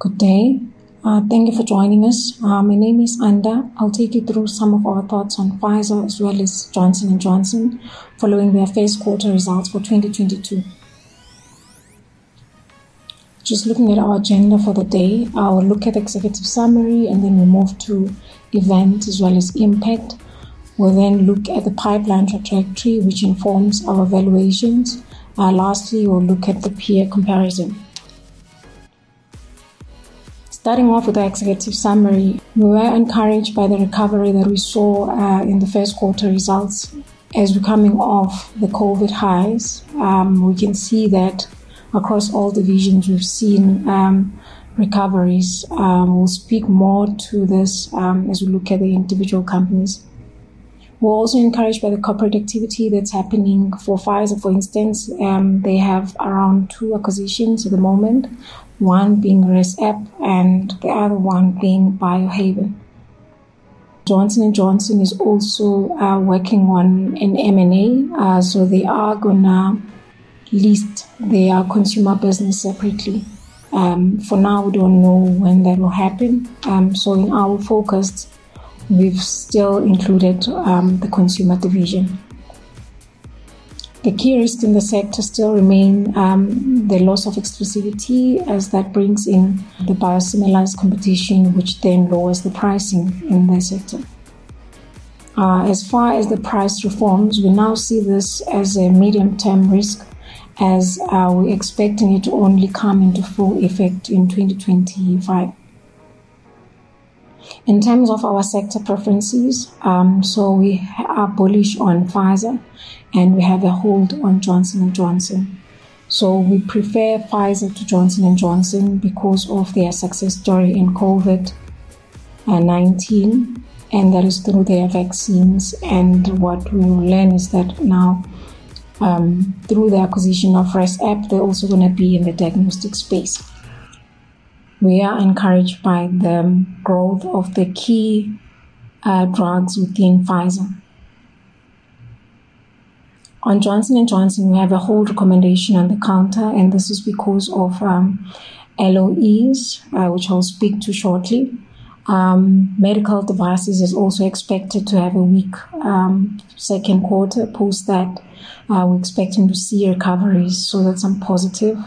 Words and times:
Good 0.00 0.16
day. 0.16 0.60
Uh, 1.02 1.22
thank 1.28 1.50
you 1.50 1.56
for 1.56 1.64
joining 1.64 2.04
us. 2.04 2.40
Uh, 2.40 2.62
my 2.62 2.76
name 2.76 3.00
is 3.00 3.20
Anda. 3.20 3.68
I'll 3.78 3.90
take 3.90 4.14
you 4.14 4.24
through 4.24 4.46
some 4.46 4.72
of 4.72 4.86
our 4.86 5.02
thoughts 5.02 5.40
on 5.40 5.58
Pfizer 5.58 6.04
as 6.04 6.20
well 6.20 6.40
as 6.40 6.70
Johnson 6.70 7.18
& 7.18 7.20
Johnson 7.20 7.80
following 8.16 8.52
their 8.52 8.68
first 8.68 9.00
quarter 9.00 9.32
results 9.32 9.70
for 9.70 9.80
2022. 9.80 10.62
Just 13.42 13.66
looking 13.66 13.90
at 13.90 13.98
our 13.98 14.18
agenda 14.18 14.56
for 14.56 14.72
the 14.72 14.84
day, 14.84 15.26
I'll 15.34 15.64
look 15.64 15.84
at 15.84 15.94
the 15.94 16.00
executive 16.00 16.46
summary 16.46 17.08
and 17.08 17.24
then 17.24 17.36
we 17.40 17.44
move 17.44 17.76
to 17.78 18.14
event 18.52 19.08
as 19.08 19.20
well 19.20 19.36
as 19.36 19.56
impact. 19.56 20.14
We'll 20.76 20.94
then 20.94 21.26
look 21.26 21.48
at 21.48 21.64
the 21.64 21.72
pipeline 21.72 22.28
trajectory, 22.28 23.00
which 23.00 23.24
informs 23.24 23.84
our 23.84 24.06
valuations. 24.06 25.02
Uh, 25.36 25.50
lastly, 25.50 26.06
we'll 26.06 26.22
look 26.22 26.48
at 26.48 26.62
the 26.62 26.70
peer 26.70 27.08
comparison. 27.08 27.74
Starting 30.68 30.90
off 30.90 31.06
with 31.06 31.14
the 31.14 31.24
executive 31.24 31.74
summary, 31.74 32.38
we 32.54 32.68
were 32.68 32.94
encouraged 32.94 33.54
by 33.54 33.66
the 33.66 33.78
recovery 33.78 34.32
that 34.32 34.46
we 34.46 34.58
saw 34.58 35.08
uh, 35.08 35.40
in 35.40 35.60
the 35.60 35.66
first 35.66 35.96
quarter 35.96 36.28
results. 36.28 36.94
As 37.34 37.56
we're 37.56 37.64
coming 37.64 37.92
off 37.92 38.52
the 38.60 38.66
COVID 38.66 39.10
highs, 39.10 39.82
um, 39.94 40.46
we 40.46 40.54
can 40.54 40.74
see 40.74 41.08
that 41.08 41.48
across 41.94 42.34
all 42.34 42.50
divisions 42.50 43.08
we've 43.08 43.24
seen 43.24 43.88
um, 43.88 44.38
recoveries. 44.76 45.64
Um, 45.70 46.18
we'll 46.18 46.26
speak 46.26 46.68
more 46.68 47.06
to 47.30 47.46
this 47.46 47.90
um, 47.94 48.28
as 48.28 48.42
we 48.42 48.48
look 48.48 48.70
at 48.70 48.80
the 48.80 48.94
individual 48.94 49.42
companies. 49.42 50.04
We're 51.00 51.12
also 51.12 51.38
encouraged 51.38 51.80
by 51.80 51.88
the 51.88 51.96
corporate 51.96 52.34
activity 52.34 52.90
that's 52.90 53.12
happening 53.12 53.72
for 53.78 53.96
Pfizer. 53.96 54.38
For 54.38 54.50
instance, 54.50 55.10
um, 55.20 55.62
they 55.62 55.78
have 55.78 56.14
around 56.20 56.68
two 56.68 56.94
acquisitions 56.94 57.64
at 57.64 57.72
the 57.72 57.78
moment, 57.78 58.26
one 58.78 59.20
being 59.20 59.44
ResApp 59.44 60.06
and 60.20 60.70
the 60.82 60.88
other 60.88 61.14
one 61.14 61.52
being 61.60 61.92
Biohaven. 61.92 62.74
Johnson 64.06 64.52
& 64.52 64.54
Johnson 64.54 65.00
is 65.00 65.18
also 65.20 65.90
uh, 65.98 66.18
working 66.18 66.62
on 66.68 67.18
an 67.18 67.36
M&A, 67.36 68.08
uh, 68.18 68.40
so 68.40 68.64
they 68.64 68.84
are 68.84 69.14
gonna 69.16 69.80
list 70.50 71.06
their 71.20 71.62
consumer 71.64 72.14
business 72.14 72.62
separately. 72.62 73.24
Um, 73.70 74.18
for 74.20 74.38
now, 74.38 74.62
we 74.62 74.72
don't 74.72 75.02
know 75.02 75.16
when 75.16 75.62
that 75.64 75.78
will 75.78 75.90
happen. 75.90 76.48
Um, 76.64 76.96
so 76.96 77.14
in 77.14 77.32
our 77.32 77.58
focus, 77.58 78.28
we've 78.88 79.20
still 79.20 79.78
included 79.78 80.48
um, 80.48 80.98
the 81.00 81.08
consumer 81.08 81.56
division. 81.58 82.18
The 84.04 84.12
key 84.12 84.38
risks 84.38 84.62
in 84.62 84.74
the 84.74 84.80
sector 84.80 85.22
still 85.22 85.54
remain 85.54 86.16
um, 86.16 86.86
the 86.86 87.00
loss 87.00 87.26
of 87.26 87.34
exclusivity, 87.34 88.46
as 88.48 88.70
that 88.70 88.92
brings 88.92 89.26
in 89.26 89.56
the 89.86 89.92
biosimilars 89.92 90.76
competition, 90.78 91.54
which 91.54 91.80
then 91.80 92.08
lowers 92.08 92.42
the 92.42 92.50
pricing 92.50 93.22
in 93.28 93.48
the 93.48 93.60
sector. 93.60 93.98
Uh, 95.36 95.68
as 95.68 95.88
far 95.88 96.12
as 96.12 96.28
the 96.28 96.36
price 96.36 96.84
reforms, 96.84 97.40
we 97.40 97.50
now 97.50 97.74
see 97.74 98.00
this 98.00 98.40
as 98.42 98.76
a 98.76 98.88
medium 98.88 99.36
term 99.36 99.70
risk, 99.70 100.06
as 100.60 101.00
uh, 101.10 101.30
we're 101.32 101.54
expecting 101.54 102.12
it 102.14 102.24
to 102.24 102.32
only 102.32 102.68
come 102.68 103.02
into 103.02 103.22
full 103.22 103.64
effect 103.64 104.10
in 104.10 104.28
2025. 104.28 105.52
In 107.68 107.80
terms 107.82 108.08
of 108.08 108.24
our 108.24 108.42
sector 108.42 108.80
preferences, 108.80 109.70
um, 109.82 110.24
so 110.24 110.52
we 110.52 110.88
are 111.06 111.28
bullish 111.28 111.78
on 111.78 112.08
Pfizer 112.08 112.58
and 113.12 113.36
we 113.36 113.42
have 113.42 113.62
a 113.62 113.70
hold 113.70 114.14
on 114.24 114.40
Johnson 114.40 114.90
& 114.92 114.94
Johnson. 114.94 115.60
So 116.08 116.38
we 116.38 116.60
prefer 116.60 117.18
Pfizer 117.18 117.76
to 117.76 117.84
Johnson 117.84 118.34
& 118.36 118.38
Johnson 118.38 118.96
because 118.96 119.50
of 119.50 119.74
their 119.74 119.92
success 119.92 120.36
story 120.36 120.72
in 120.72 120.94
COVID-19 120.94 123.62
and 123.92 124.14
that 124.14 124.24
is 124.24 124.38
through 124.38 124.64
their 124.64 124.88
vaccines. 124.88 125.74
And 125.82 126.38
what 126.38 126.72
we 126.72 126.80
will 126.80 127.04
learn 127.04 127.32
is 127.32 127.50
that 127.50 127.80
now 127.80 128.24
um, 129.02 129.60
through 129.68 129.90
the 129.90 129.98
acquisition 129.98 130.56
of 130.56 130.68
ResApp, 130.68 131.28
they're 131.28 131.40
also 131.40 131.68
going 131.68 131.86
to 131.86 131.94
be 131.94 132.16
in 132.16 132.22
the 132.22 132.32
diagnostic 132.32 132.94
space. 132.94 133.42
We 134.80 135.02
are 135.02 135.18
encouraged 135.18 135.82
by 135.82 136.08
the 136.12 136.64
growth 136.84 137.24
of 137.24 137.54
the 137.54 137.72
key 137.72 138.38
uh, 139.02 139.26
drugs 139.26 139.76
within 139.76 140.24
Pfizer. 140.24 140.74
On 143.42 143.60
Johnson 143.60 144.06
& 144.06 144.08
Johnson, 144.08 144.50
we 144.50 144.58
have 144.58 144.72
a 144.72 144.78
hold 144.78 145.10
recommendation 145.10 145.76
on 145.76 145.88
the 145.88 145.96
counter, 146.04 146.44
and 146.44 146.72
this 146.72 146.90
is 146.90 147.00
because 147.00 147.50
of 147.52 147.82
um, 147.82 148.32
LOEs, 148.78 149.80
uh, 149.92 150.08
which 150.08 150.30
I'll 150.30 150.42
speak 150.42 150.80
to 150.80 150.92
shortly. 150.92 151.56
Um, 152.06 152.74
medical 152.78 153.22
devices 153.22 153.80
is 153.80 153.92
also 153.92 154.26
expected 154.26 154.86
to 154.88 155.00
have 155.00 155.14
a 155.14 155.22
weak 155.22 155.54
um, 155.74 156.40
second 156.56 157.02
quarter. 157.02 157.46
Post 157.46 157.86
that, 157.86 158.20
uh, 158.70 158.86
we're 158.86 158.98
expecting 158.98 159.46
to 159.48 159.54
see 159.54 159.88
recoveries, 159.88 160.58
so 160.58 160.82
that's 160.82 161.02
some 161.02 161.20
positive. 161.20 161.78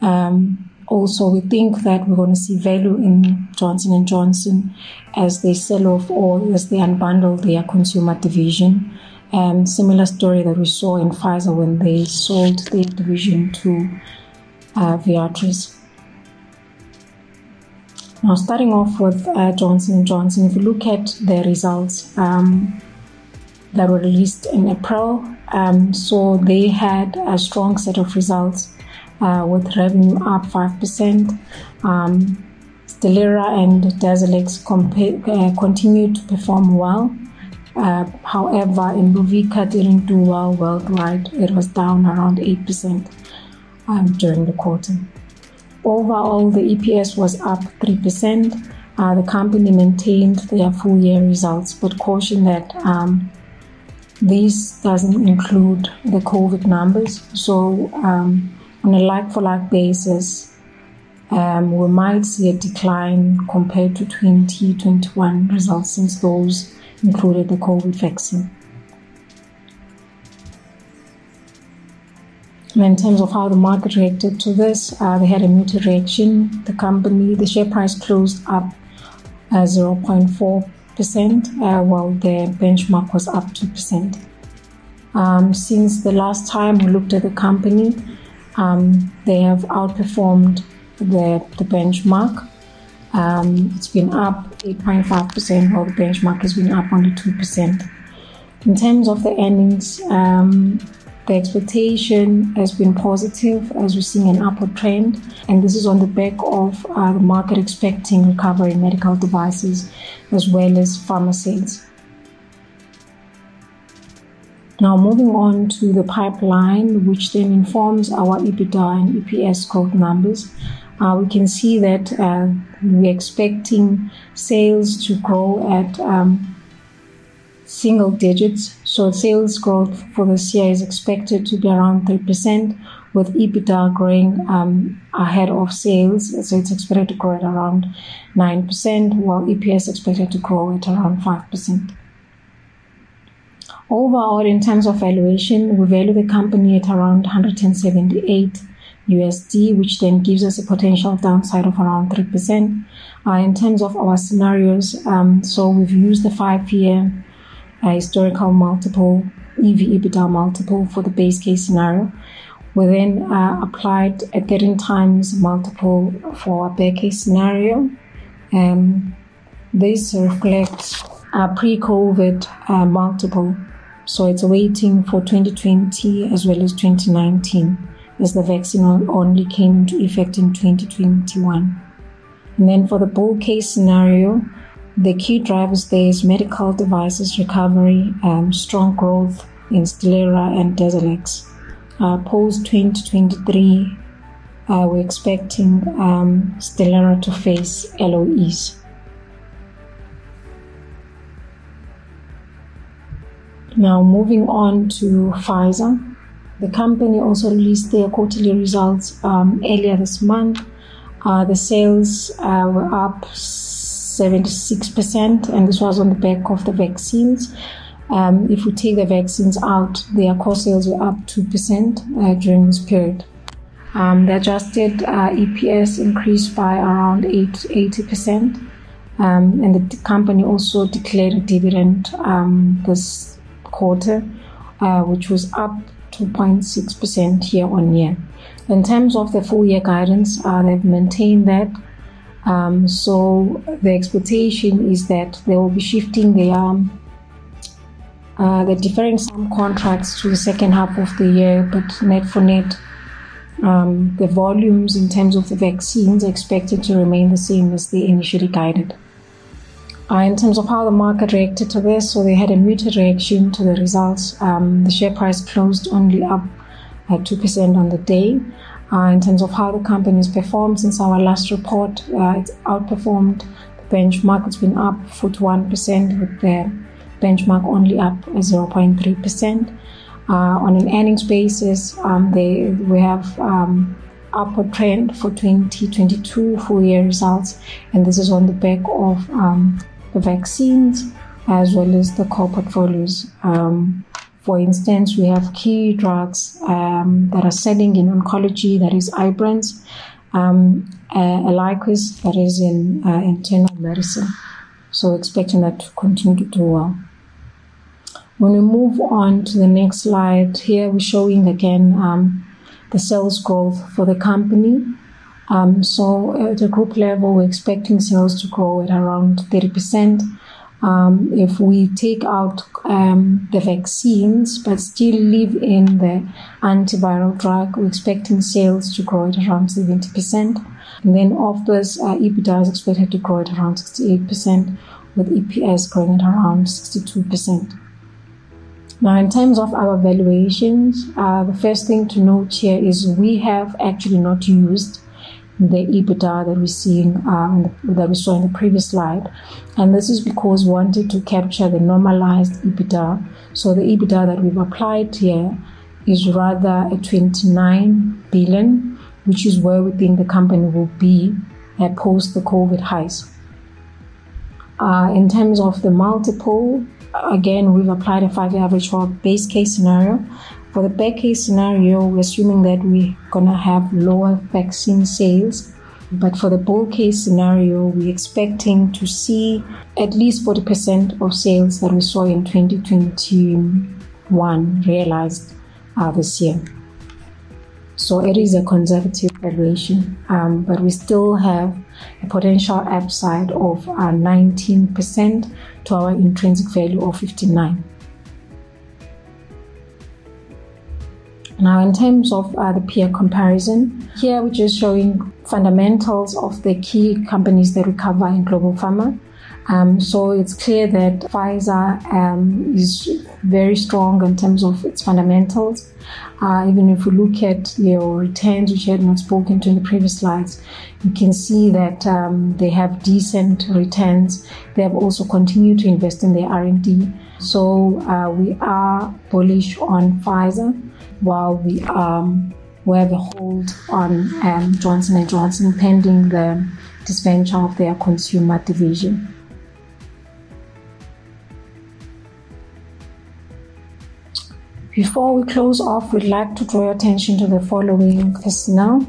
Um, 0.00 0.70
also, 0.94 1.28
we 1.28 1.40
think 1.40 1.82
that 1.82 2.06
we're 2.06 2.14
going 2.14 2.34
to 2.34 2.40
see 2.40 2.56
value 2.56 2.94
in 2.94 3.48
Johnson 3.56 3.92
and 3.92 4.06
Johnson 4.06 4.72
as 5.16 5.42
they 5.42 5.52
sell 5.52 5.88
off 5.88 6.08
or 6.08 6.54
as 6.54 6.68
they 6.68 6.76
unbundle 6.76 7.42
their 7.42 7.64
consumer 7.64 8.14
division. 8.14 8.96
Um, 9.32 9.66
similar 9.66 10.06
story 10.06 10.44
that 10.44 10.56
we 10.56 10.66
saw 10.66 10.98
in 10.98 11.10
Pfizer 11.10 11.52
when 11.52 11.80
they 11.80 12.04
sold 12.04 12.60
their 12.68 12.84
division 12.84 13.50
to 13.54 13.90
uh, 14.76 14.96
Viatris. 14.98 15.76
Now, 18.22 18.36
starting 18.36 18.72
off 18.72 19.00
with 19.00 19.26
uh, 19.26 19.50
Johnson 19.50 20.06
Johnson, 20.06 20.46
if 20.46 20.54
you 20.54 20.62
look 20.62 20.86
at 20.86 21.06
the 21.20 21.42
results 21.44 22.16
um, 22.16 22.80
that 23.72 23.90
were 23.90 23.98
released 23.98 24.46
in 24.46 24.68
April, 24.68 25.24
um, 25.48 25.92
so 25.92 26.36
they 26.36 26.68
had 26.68 27.16
a 27.26 27.36
strong 27.36 27.78
set 27.78 27.98
of 27.98 28.14
results 28.14 28.73
uh, 29.20 29.44
with 29.46 29.76
revenue 29.76 30.16
up 30.24 30.46
5%. 30.46 31.38
Um, 31.82 32.44
and 33.02 33.84
Darzalex 34.00 34.64
compa- 34.64 35.20
uh, 35.28 35.60
continued 35.60 36.16
to 36.16 36.22
perform 36.22 36.78
well. 36.78 37.14
Uh, 37.76 38.04
however, 38.24 38.94
Imbruvica 38.94 39.70
didn't 39.70 40.06
do 40.06 40.16
well 40.16 40.54
worldwide. 40.54 41.32
It 41.34 41.50
was 41.50 41.66
down 41.66 42.06
around 42.06 42.38
8% 42.38 43.10
um, 43.88 44.06
during 44.12 44.46
the 44.46 44.52
quarter. 44.52 44.94
Overall, 45.84 46.50
the 46.50 46.60
EPS 46.60 47.16
was 47.16 47.40
up 47.40 47.60
3%. 47.80 48.72
Uh, 48.96 49.14
the 49.16 49.22
company 49.22 49.70
maintained 49.70 50.38
their 50.50 50.70
full 50.70 50.98
year 50.98 51.20
results, 51.20 51.74
but 51.74 51.98
cautioned 51.98 52.46
that 52.46 52.74
um, 52.76 53.30
this 54.22 54.80
doesn't 54.82 55.28
include 55.28 55.88
the 56.04 56.20
COVID 56.20 56.66
numbers. 56.66 57.22
So, 57.34 57.90
um, 57.94 58.54
on 58.84 58.94
a 58.94 58.98
like 58.98 59.32
for 59.32 59.40
like 59.40 59.70
basis, 59.70 60.54
um, 61.30 61.76
we 61.76 61.88
might 61.88 62.26
see 62.26 62.50
a 62.50 62.52
decline 62.52 63.38
compared 63.48 63.96
to 63.96 64.04
2021 64.04 65.48
results 65.48 65.92
since 65.92 66.20
those 66.20 66.74
included 67.02 67.48
the 67.48 67.56
COVID 67.56 67.94
vaccine. 67.94 68.50
In 72.76 72.96
terms 72.96 73.20
of 73.20 73.32
how 73.32 73.48
the 73.48 73.56
market 73.56 73.96
reacted 73.96 74.38
to 74.40 74.52
this, 74.52 75.00
uh, 75.00 75.18
they 75.18 75.26
had 75.26 75.42
a 75.42 75.48
muted 75.48 75.86
reaction. 75.86 76.64
The 76.64 76.72
company, 76.72 77.36
the 77.36 77.46
share 77.46 77.66
price 77.66 77.96
closed 77.98 78.42
up 78.48 78.64
uh, 79.52 79.62
0.4%, 79.62 81.62
uh, 81.62 81.82
while 81.84 82.10
the 82.10 82.52
benchmark 82.58 83.14
was 83.14 83.28
up 83.28 83.44
2%. 83.54 84.18
Um, 85.14 85.54
since 85.54 86.02
the 86.02 86.10
last 86.10 86.50
time 86.50 86.78
we 86.78 86.88
looked 86.88 87.12
at 87.12 87.22
the 87.22 87.30
company, 87.30 87.94
um, 88.56 89.12
they 89.26 89.40
have 89.40 89.60
outperformed 89.62 90.62
the, 90.98 91.44
the 91.58 91.64
benchmark. 91.64 92.48
Um, 93.12 93.72
it's 93.76 93.88
been 93.88 94.12
up 94.12 94.58
8.5%, 94.58 95.72
while 95.74 95.84
the 95.84 95.92
benchmark 95.92 96.42
has 96.42 96.54
been 96.54 96.72
up 96.72 96.92
only 96.92 97.10
2%. 97.10 97.88
In 98.66 98.74
terms 98.74 99.08
of 99.08 99.22
the 99.22 99.30
earnings, 99.30 100.00
um, 100.10 100.78
the 101.26 101.34
expectation 101.34 102.54
has 102.54 102.72
been 102.72 102.92
positive 102.92 103.72
as 103.72 103.94
we're 103.94 104.02
seeing 104.02 104.28
an 104.28 104.42
upward 104.42 104.76
trend, 104.76 105.22
and 105.48 105.62
this 105.62 105.74
is 105.74 105.86
on 105.86 105.98
the 105.98 106.06
back 106.06 106.34
of 106.38 106.84
uh, 106.90 107.12
the 107.12 107.20
market 107.20 107.56
expecting 107.56 108.28
recovery 108.28 108.72
in 108.72 108.82
medical 108.82 109.16
devices 109.16 109.90
as 110.32 110.48
well 110.48 110.78
as 110.78 110.98
pharma 110.98 111.34
sales. 111.34 111.86
Now, 114.80 114.96
moving 114.96 115.30
on 115.30 115.68
to 115.80 115.92
the 115.92 116.02
pipeline, 116.02 117.06
which 117.06 117.32
then 117.32 117.52
informs 117.52 118.12
our 118.12 118.38
EBITDA 118.38 119.00
and 119.00 119.24
EPS 119.24 119.68
growth 119.68 119.94
numbers, 119.94 120.52
uh, 121.00 121.16
we 121.20 121.28
can 121.28 121.46
see 121.46 121.78
that 121.78 122.18
uh, 122.18 122.48
we're 122.82 123.14
expecting 123.14 124.10
sales 124.34 125.06
to 125.06 125.16
grow 125.20 125.72
at 125.72 125.98
um, 126.00 126.56
single 127.64 128.10
digits. 128.10 128.76
So 128.84 129.10
sales 129.10 129.58
growth 129.58 130.02
for 130.14 130.26
this 130.26 130.54
year 130.54 130.70
is 130.70 130.82
expected 130.82 131.46
to 131.46 131.56
be 131.56 131.68
around 131.68 132.06
3%, 132.06 132.78
with 133.12 133.34
EBITDA 133.34 133.94
growing 133.94 134.44
um, 134.48 135.00
ahead 135.14 135.48
of 135.48 135.72
sales. 135.72 136.30
So 136.48 136.58
it's 136.58 136.72
expected 136.72 137.08
to 137.08 137.14
grow 137.14 137.36
at 137.36 137.44
around 137.44 137.86
9%, 138.34 139.14
while 139.14 139.42
EPS 139.42 139.76
is 139.76 139.88
expected 139.88 140.32
to 140.32 140.38
grow 140.38 140.76
at 140.76 140.86
around 140.88 141.22
5%. 141.22 141.94
Overall, 143.90 144.46
in 144.46 144.60
terms 144.60 144.86
of 144.86 144.96
valuation, 144.96 145.76
we 145.76 145.86
value 145.86 146.14
the 146.14 146.26
company 146.26 146.76
at 146.76 146.88
around 146.88 147.24
178 147.24 148.62
USD, 149.08 149.76
which 149.76 150.00
then 150.00 150.22
gives 150.22 150.42
us 150.42 150.58
a 150.58 150.66
potential 150.66 151.16
downside 151.16 151.66
of 151.66 151.78
around 151.78 152.10
3%. 152.10 152.84
Uh, 153.26 153.32
in 153.32 153.54
terms 153.54 153.82
of 153.82 153.96
our 153.96 154.16
scenarios, 154.16 155.06
um, 155.06 155.42
so 155.44 155.68
we've 155.68 155.90
used 155.90 156.22
the 156.22 156.30
five 156.30 156.72
year 156.72 157.12
uh, 157.82 157.90
historical 157.90 158.52
multiple, 158.52 159.22
EV 159.58 159.80
EBITDA 159.96 160.28
multiple 160.30 160.86
for 160.86 161.02
the 161.02 161.10
base 161.10 161.38
case 161.38 161.66
scenario. 161.66 162.10
We 162.74 162.86
then 162.86 163.30
uh, 163.30 163.60
applied 163.62 164.22
a 164.34 164.40
13 164.40 164.78
times 164.78 165.38
multiple 165.38 166.12
for 166.36 166.66
a 166.66 166.70
bear 166.70 166.92
case 166.92 167.22
scenario. 167.22 167.90
Um, 168.52 169.14
this 169.72 170.14
reflects 170.14 171.02
a 171.32 171.54
pre 171.56 171.78
COVID 171.78 172.70
uh, 172.70 172.86
multiple. 172.86 173.54
So 174.06 174.26
it's 174.26 174.42
waiting 174.42 175.02
for 175.04 175.20
2020 175.20 176.32
as 176.32 176.46
well 176.46 176.62
as 176.62 176.72
2019 176.74 177.78
as 178.20 178.34
the 178.34 178.42
vaccine 178.42 178.84
only 179.08 179.44
came 179.46 179.78
into 179.78 179.98
effect 179.98 180.38
in 180.38 180.52
2021. 180.52 181.80
And 182.56 182.68
then 182.68 182.86
for 182.86 182.98
the 182.98 183.06
bull 183.06 183.36
case 183.38 183.70
scenario, 183.70 184.42
the 184.96 185.14
key 185.14 185.40
drivers 185.40 185.88
there 185.88 186.08
is 186.08 186.22
medical 186.22 186.72
devices 186.72 187.38
recovery, 187.38 188.14
um, 188.22 188.52
strong 188.52 188.94
growth 188.94 189.46
in 189.70 189.82
Stelara 189.82 190.60
and 190.60 190.76
Darzalex. 190.76 191.50
Uh, 191.98 192.18
Post 192.18 192.66
2023, 192.66 193.96
uh, 194.68 194.86
we're 194.88 195.00
expecting 195.00 195.82
um, 195.98 196.56
to 196.60 197.32
face 197.32 197.92
LOEs. 197.98 198.83
Now, 203.76 204.02
moving 204.02 204.48
on 204.48 204.88
to 205.00 205.32
Pfizer. 205.36 205.98
The 206.60 206.68
company 206.68 207.18
also 207.18 207.50
released 207.50 207.90
their 207.90 208.08
quarterly 208.08 208.54
results 208.54 209.18
um, 209.24 209.60
earlier 209.64 209.96
this 209.96 210.22
month. 210.22 210.64
Uh, 211.24 211.44
the 211.44 211.56
sales 211.56 212.30
uh, 212.38 212.70
were 212.72 212.94
up 212.94 213.24
76%, 213.24 215.48
and 215.48 215.66
this 215.66 215.80
was 215.80 215.98
on 215.98 216.10
the 216.10 216.14
back 216.14 216.48
of 216.50 216.64
the 216.64 216.70
vaccines. 216.72 217.52
Um, 218.10 218.48
if 218.50 218.64
we 218.64 218.70
take 218.72 218.94
the 218.96 219.06
vaccines 219.06 219.56
out, 219.62 220.04
their 220.14 220.34
core 220.34 220.54
sales 220.54 220.86
were 220.86 221.02
up 221.02 221.16
2% 221.26 222.22
uh, 222.22 222.34
during 222.34 222.66
this 222.66 222.78
period. 222.78 223.24
Um, 223.94 224.26
the 224.26 224.36
adjusted 224.36 225.02
uh, 225.04 225.30
EPS 225.30 225.98
increased 225.98 226.54
by 226.54 226.76
around 226.76 227.24
8, 227.24 227.48
80%. 227.48 228.70
Um, 229.18 229.62
and 229.62 229.90
the 229.90 229.96
company 229.98 230.44
also 230.44 230.86
declared 230.86 231.34
a 231.34 231.40
dividend 231.40 232.12
um, 232.14 232.82
this 232.86 233.33
quarter, 233.78 234.22
uh, 234.80 235.02
which 235.02 235.28
was 235.28 235.52
up 235.54 235.74
2.6% 236.12 237.52
year 237.52 237.66
on 237.66 237.94
year. 237.94 238.16
In 238.68 238.82
terms 238.82 239.14
of 239.16 239.32
the 239.32 239.42
full 239.42 239.64
year 239.64 239.80
guidance, 239.80 240.44
uh, 240.44 240.62
they've 240.62 240.84
maintained 240.84 241.46
that. 241.48 241.70
Um, 242.46 242.88
so 242.88 243.62
the 243.82 243.94
expectation 243.94 244.90
is 244.90 245.08
that 245.08 245.40
they 245.46 245.56
will 245.56 245.70
be 245.70 245.80
shifting 245.80 246.34
their 246.34 246.54
um, 246.54 247.00
uh, 248.36 248.64
they're 248.64 248.74
deferring 248.74 249.18
some 249.18 249.48
contracts 249.54 250.20
to 250.20 250.28
the 250.28 250.36
second 250.36 250.72
half 250.72 250.98
of 250.98 251.16
the 251.18 251.28
year, 251.30 251.62
but 251.72 252.02
net 252.02 252.26
for 252.26 252.40
net, 252.40 252.76
um, 253.62 254.16
the 254.18 254.26
volumes 254.26 254.96
in 254.96 255.08
terms 255.08 255.36
of 255.36 255.48
the 255.48 255.54
vaccines 255.54 256.24
are 256.24 256.30
expected 256.30 256.82
to 256.82 256.96
remain 256.96 257.30
the 257.30 257.36
same 257.36 257.72
as 257.72 257.90
they 257.90 258.04
initially 258.04 258.48
guided. 258.48 258.94
Uh, 260.10 260.16
in 260.16 260.36
terms 260.36 260.58
of 260.58 260.68
how 260.68 260.84
the 260.84 260.90
market 260.90 261.32
reacted 261.32 261.70
to 261.70 261.80
this, 261.80 262.12
so 262.12 262.22
they 262.22 262.34
had 262.34 262.50
a 262.50 262.56
muted 262.56 262.94
reaction 262.94 263.50
to 263.50 263.64
the 263.64 263.74
results. 263.76 264.40
Um, 264.40 264.84
the 264.84 264.90
share 264.90 265.14
price 265.14 265.40
closed 265.42 265.88
only 265.90 266.22
up 266.22 266.44
at 267.08 267.20
2% 267.20 267.76
on 267.76 267.88
the 267.88 267.98
day. 267.98 268.38
Uh, 268.92 269.06
in 269.06 269.20
terms 269.20 269.40
of 269.40 269.50
how 269.50 269.72
the 269.72 269.82
company 269.82 270.18
has 270.18 270.28
performed 270.28 270.78
since 270.78 271.00
our 271.00 271.18
last 271.18 271.50
report, 271.50 272.02
uh, 272.10 272.34
it's 272.36 272.50
outperformed 272.66 273.40
the 273.78 273.96
benchmark. 273.96 274.46
It's 274.46 274.58
been 274.58 274.76
up 274.76 274.94
41% 275.06 276.20
with 276.20 276.40
the 276.42 276.70
benchmark 277.22 277.64
only 277.64 277.98
up 277.98 278.20
0.3%. 278.26 279.78
Uh, 280.28 280.32
on 280.32 280.76
an 280.76 280.88
earnings 280.94 281.22
basis, 281.22 281.96
um, 281.98 282.30
they, 282.32 282.70
we 282.88 283.00
have 283.00 283.38
um, 283.40 283.96
upward 284.34 284.72
trend 284.72 285.16
for 285.16 285.30
2022 285.30 286.58
full 286.58 286.82
year 286.82 287.02
results, 287.02 287.58
and 287.92 288.04
this 288.04 288.18
is 288.18 288.30
on 288.30 288.46
the 288.46 288.52
back 288.52 288.80
of 288.88 289.28
um, 289.30 289.78
the 290.14 290.20
vaccines 290.20 291.12
as 291.46 291.74
well 291.74 291.94
as 291.94 292.16
the 292.16 292.24
core 292.24 292.48
portfolios. 292.48 293.30
Um, 293.42 294.04
for 294.40 294.58
instance, 294.58 295.16
we 295.16 295.26
have 295.26 295.52
key 295.54 295.92
drugs 295.92 296.58
um, 296.62 297.30
that 297.32 297.44
are 297.44 297.50
selling 297.50 297.96
in 297.96 298.08
oncology, 298.08 298.78
that 298.78 298.94
is 298.94 299.10
Ibrance, 299.10 299.84
um, 300.32 300.90
uh, 301.10 301.40
Eliquis, 301.48 302.22
that 302.22 302.36
is 302.36 302.60
in 302.60 303.02
uh, 303.06 303.22
internal 303.22 303.74
medicine. 303.76 304.28
So 304.90 305.14
expecting 305.14 305.60
that 305.62 305.80
to 305.80 305.90
continue 305.96 306.44
to 306.44 306.44
do 306.44 306.62
well. 306.62 306.98
When 308.38 308.52
we 308.52 308.60
move 308.60 309.00
on 309.00 309.44
to 309.44 309.58
the 309.58 309.66
next 309.66 310.02
slide, 310.02 310.58
here 310.58 310.90
we're 310.90 311.00
showing 311.00 311.48
again 311.48 311.94
um, 311.94 312.46
the 312.90 312.98
sales 312.98 313.40
growth 313.40 313.92
for 313.94 314.04
the 314.04 314.14
company. 314.14 314.84
Um, 315.48 315.84
so 315.84 316.50
at 316.50 316.62
a 316.62 316.68
group 316.68 316.96
level, 316.96 317.34
we're 317.34 317.44
expecting 317.44 318.00
sales 318.00 318.40
to 318.42 318.48
grow 318.48 318.82
at 318.82 318.90
around 318.90 319.40
30%. 319.40 320.22
Um, 320.82 321.30
if 321.32 321.60
we 321.60 321.88
take 321.88 322.24
out 322.24 322.62
um, 322.84 323.48
the 323.52 323.60
vaccines 323.60 324.58
but 324.58 324.80
still 324.80 325.14
leave 325.14 325.56
in 325.56 325.98
the 325.98 326.28
antiviral 326.62 327.38
drug, 327.38 327.76
we're 327.76 327.86
expecting 327.86 328.40
sales 328.42 328.94
to 328.96 329.02
grow 329.02 329.28
at 329.28 329.38
around 329.38 329.68
70%. 329.68 330.66
And 331.02 331.16
then 331.16 331.32
of 331.32 331.64
this, 331.66 331.98
uh, 332.00 332.16
EBITDA 332.16 332.62
is 332.62 332.68
expected 332.68 333.12
to 333.12 333.18
grow 333.18 333.40
at 333.40 333.50
around 333.50 333.76
68%, 333.76 334.76
with 335.16 335.30
EPS 335.30 335.90
growing 335.90 336.20
at 336.20 336.26
around 336.26 336.66
62%. 336.66 337.78
Now, 339.00 339.18
in 339.18 339.28
terms 339.28 339.58
of 339.58 339.74
our 339.74 339.96
valuations, 339.96 341.04
uh, 341.16 341.44
the 341.44 341.54
first 341.54 341.86
thing 341.86 342.08
to 342.08 342.20
note 342.20 342.54
here 342.54 342.82
is 342.82 343.06
we 343.06 343.38
have 343.38 343.76
actually 343.80 344.18
not 344.18 344.48
used 344.48 345.00
the 345.60 345.86
EBITDA 345.86 346.46
that 346.46 346.58
we're 346.58 346.66
seeing 346.66 347.16
um, 347.28 347.74
that 347.84 348.08
we 348.08 348.14
saw 348.14 348.36
in 348.36 348.52
the 348.52 348.58
previous 348.58 348.88
slide, 348.90 349.30
and 349.76 349.94
this 349.94 350.10
is 350.10 350.20
because 350.20 350.64
we 350.64 350.72
wanted 350.72 351.10
to 351.10 351.20
capture 351.20 351.68
the 351.68 351.78
normalized 351.78 352.62
EBITDA. 352.62 353.24
So 353.52 353.74
the 353.74 353.82
EBITDA 353.82 354.26
that 354.26 354.42
we've 354.42 354.56
applied 354.56 355.14
here 355.14 355.56
is 356.06 356.28
rather 356.28 356.88
a 356.92 356.96
29 356.98 358.24
billion, 358.30 358.98
which 359.24 359.46
is 359.46 359.58
where 359.58 359.82
we 359.82 359.92
think 359.92 360.18
the 360.18 360.24
company 360.24 360.66
will 360.66 360.90
be 360.98 361.34
at 361.80 361.96
post 361.96 362.34
the 362.34 362.40
COVID 362.40 362.80
highs. 362.80 363.30
Uh, 364.80 365.12
in 365.14 365.28
terms 365.28 365.60
of 365.60 365.82
the 365.82 365.90
multiple, 365.90 366.84
again, 367.14 367.74
we've 367.74 367.88
applied 367.88 368.22
a 368.24 368.28
five-year 368.28 368.62
average 368.62 368.90
for 368.90 369.06
base 369.06 369.46
case 369.46 369.76
scenario 369.76 370.24
for 370.74 370.82
the 370.82 370.88
bear 370.88 371.12
case 371.12 371.46
scenario, 371.46 372.04
we're 372.04 372.18
assuming 372.18 372.62
that 372.62 372.84
we're 372.84 373.16
to 373.32 373.46
have 373.52 373.92
lower 373.92 374.34
vaccine 374.52 375.06
sales. 375.06 375.72
But 376.10 376.36
for 376.36 376.50
the 376.50 376.58
bull 376.58 376.88
case 376.88 377.22
scenario, 377.22 377.86
we're 377.86 378.10
expecting 378.10 378.90
to 378.92 379.06
see 379.06 379.62
at 379.96 380.14
least 380.14 380.44
40% 380.44 381.22
of 381.22 381.32
sales 381.32 381.78
that 381.80 381.92
we 381.92 382.00
saw 382.00 382.24
in 382.24 382.44
2021 382.44 384.82
realized 384.82 385.54
uh, 385.96 386.10
this 386.10 386.40
year. 386.40 386.60
So 387.94 388.24
it 388.24 388.36
is 388.36 388.56
a 388.56 388.64
conservative 388.64 389.30
valuation, 389.40 390.18
um, 390.28 390.64
but 390.64 390.80
we 390.80 390.90
still 390.90 391.36
have 391.36 391.78
a 392.24 392.26
potential 392.26 392.82
upside 392.88 393.52
of 393.52 393.88
uh, 393.88 394.10
19% 394.10 395.54
to 395.84 395.94
our 395.94 396.10
intrinsic 396.10 396.68
value 396.70 397.00
of 397.00 397.20
59. 397.20 397.84
Now, 401.58 401.80
in 401.80 401.92
terms 401.92 402.32
of 402.32 402.54
uh, 402.56 402.72
the 402.72 402.80
peer 402.80 403.08
comparison, 403.08 404.10
here 404.16 404.42
we're 404.42 404.50
just 404.50 404.78
showing 404.78 405.32
fundamentals 405.44 406.36
of 406.36 406.62
the 406.62 406.74
key 406.80 407.24
companies 407.26 407.74
that 407.74 407.86
we 407.86 407.92
cover 407.92 408.26
in 408.26 408.44
global 408.44 408.72
pharma. 408.74 409.18
Um, 409.66 410.00
so 410.00 410.32
it's 410.32 410.52
clear 410.52 410.86
that 410.88 411.20
Pfizer 411.20 412.04
um, 412.12 412.74
is 412.74 413.26
very 413.44 413.76
strong 413.76 414.24
in 414.24 414.36
terms 414.36 414.62
of 414.62 414.84
its 414.84 415.02
fundamentals. 415.02 415.90
Uh, 416.42 416.66
even 416.68 416.90
if 416.90 417.06
we 417.06 417.12
look 417.12 417.42
at 417.42 417.78
your 417.78 418.18
returns, 418.18 418.70
which 418.70 418.88
I 418.88 418.92
had 418.92 419.02
not 419.02 419.18
spoken 419.18 419.60
to 419.60 419.70
in 419.70 419.76
the 419.76 419.80
previous 419.80 420.18
slides, 420.18 420.62
you 421.02 421.12
can 421.12 421.32
see 421.32 421.70
that 421.70 422.06
um, 422.06 422.56
they 422.58 422.70
have 422.70 423.02
decent 423.02 423.66
returns. 423.70 424.46
They 424.74 424.82
have 424.82 424.94
also 424.94 425.24
continued 425.24 425.78
to 425.80 425.88
invest 425.88 426.22
in 426.22 426.34
their 426.34 426.48
R&D. 426.48 427.10
So 427.38 428.00
uh, 428.02 428.30
we 428.30 428.56
are 428.60 429.14
bullish 429.30 429.78
on 429.78 430.20
Pfizer, 430.20 430.72
while 431.20 431.56
we 431.56 431.82
um, 431.82 432.54
we 432.84 432.98
have 432.98 433.12
a 433.12 433.16
hold 433.16 433.74
on 433.88 434.32
um, 434.44 434.74
Johnson 434.78 435.16
and 435.16 435.28
Johnson 435.28 435.72
pending 435.72 436.28
the 436.28 436.66
disventure 437.06 437.58
of 437.58 437.76
their 437.76 437.94
consumer 437.96 438.58
division. 438.58 439.34
Before 444.94 445.34
we 445.34 445.52
close 445.52 445.80
off, 445.80 446.12
we'd 446.12 446.24
like 446.24 446.54
to 446.56 446.64
draw 446.64 446.82
your 446.82 446.92
attention 446.92 447.36
to 447.38 447.46
the 447.48 447.58
following 447.58 448.32
personnel 448.32 449.04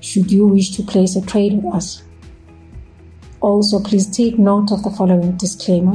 should 0.00 0.30
you 0.30 0.46
wish 0.46 0.70
to 0.72 0.82
place 0.82 1.16
a 1.16 1.24
trade 1.24 1.62
with 1.62 1.74
us. 1.74 2.02
Also, 3.40 3.80
please 3.80 4.06
take 4.06 4.38
note 4.38 4.70
of 4.72 4.82
the 4.82 4.90
following 4.90 5.36
disclaimer. 5.36 5.94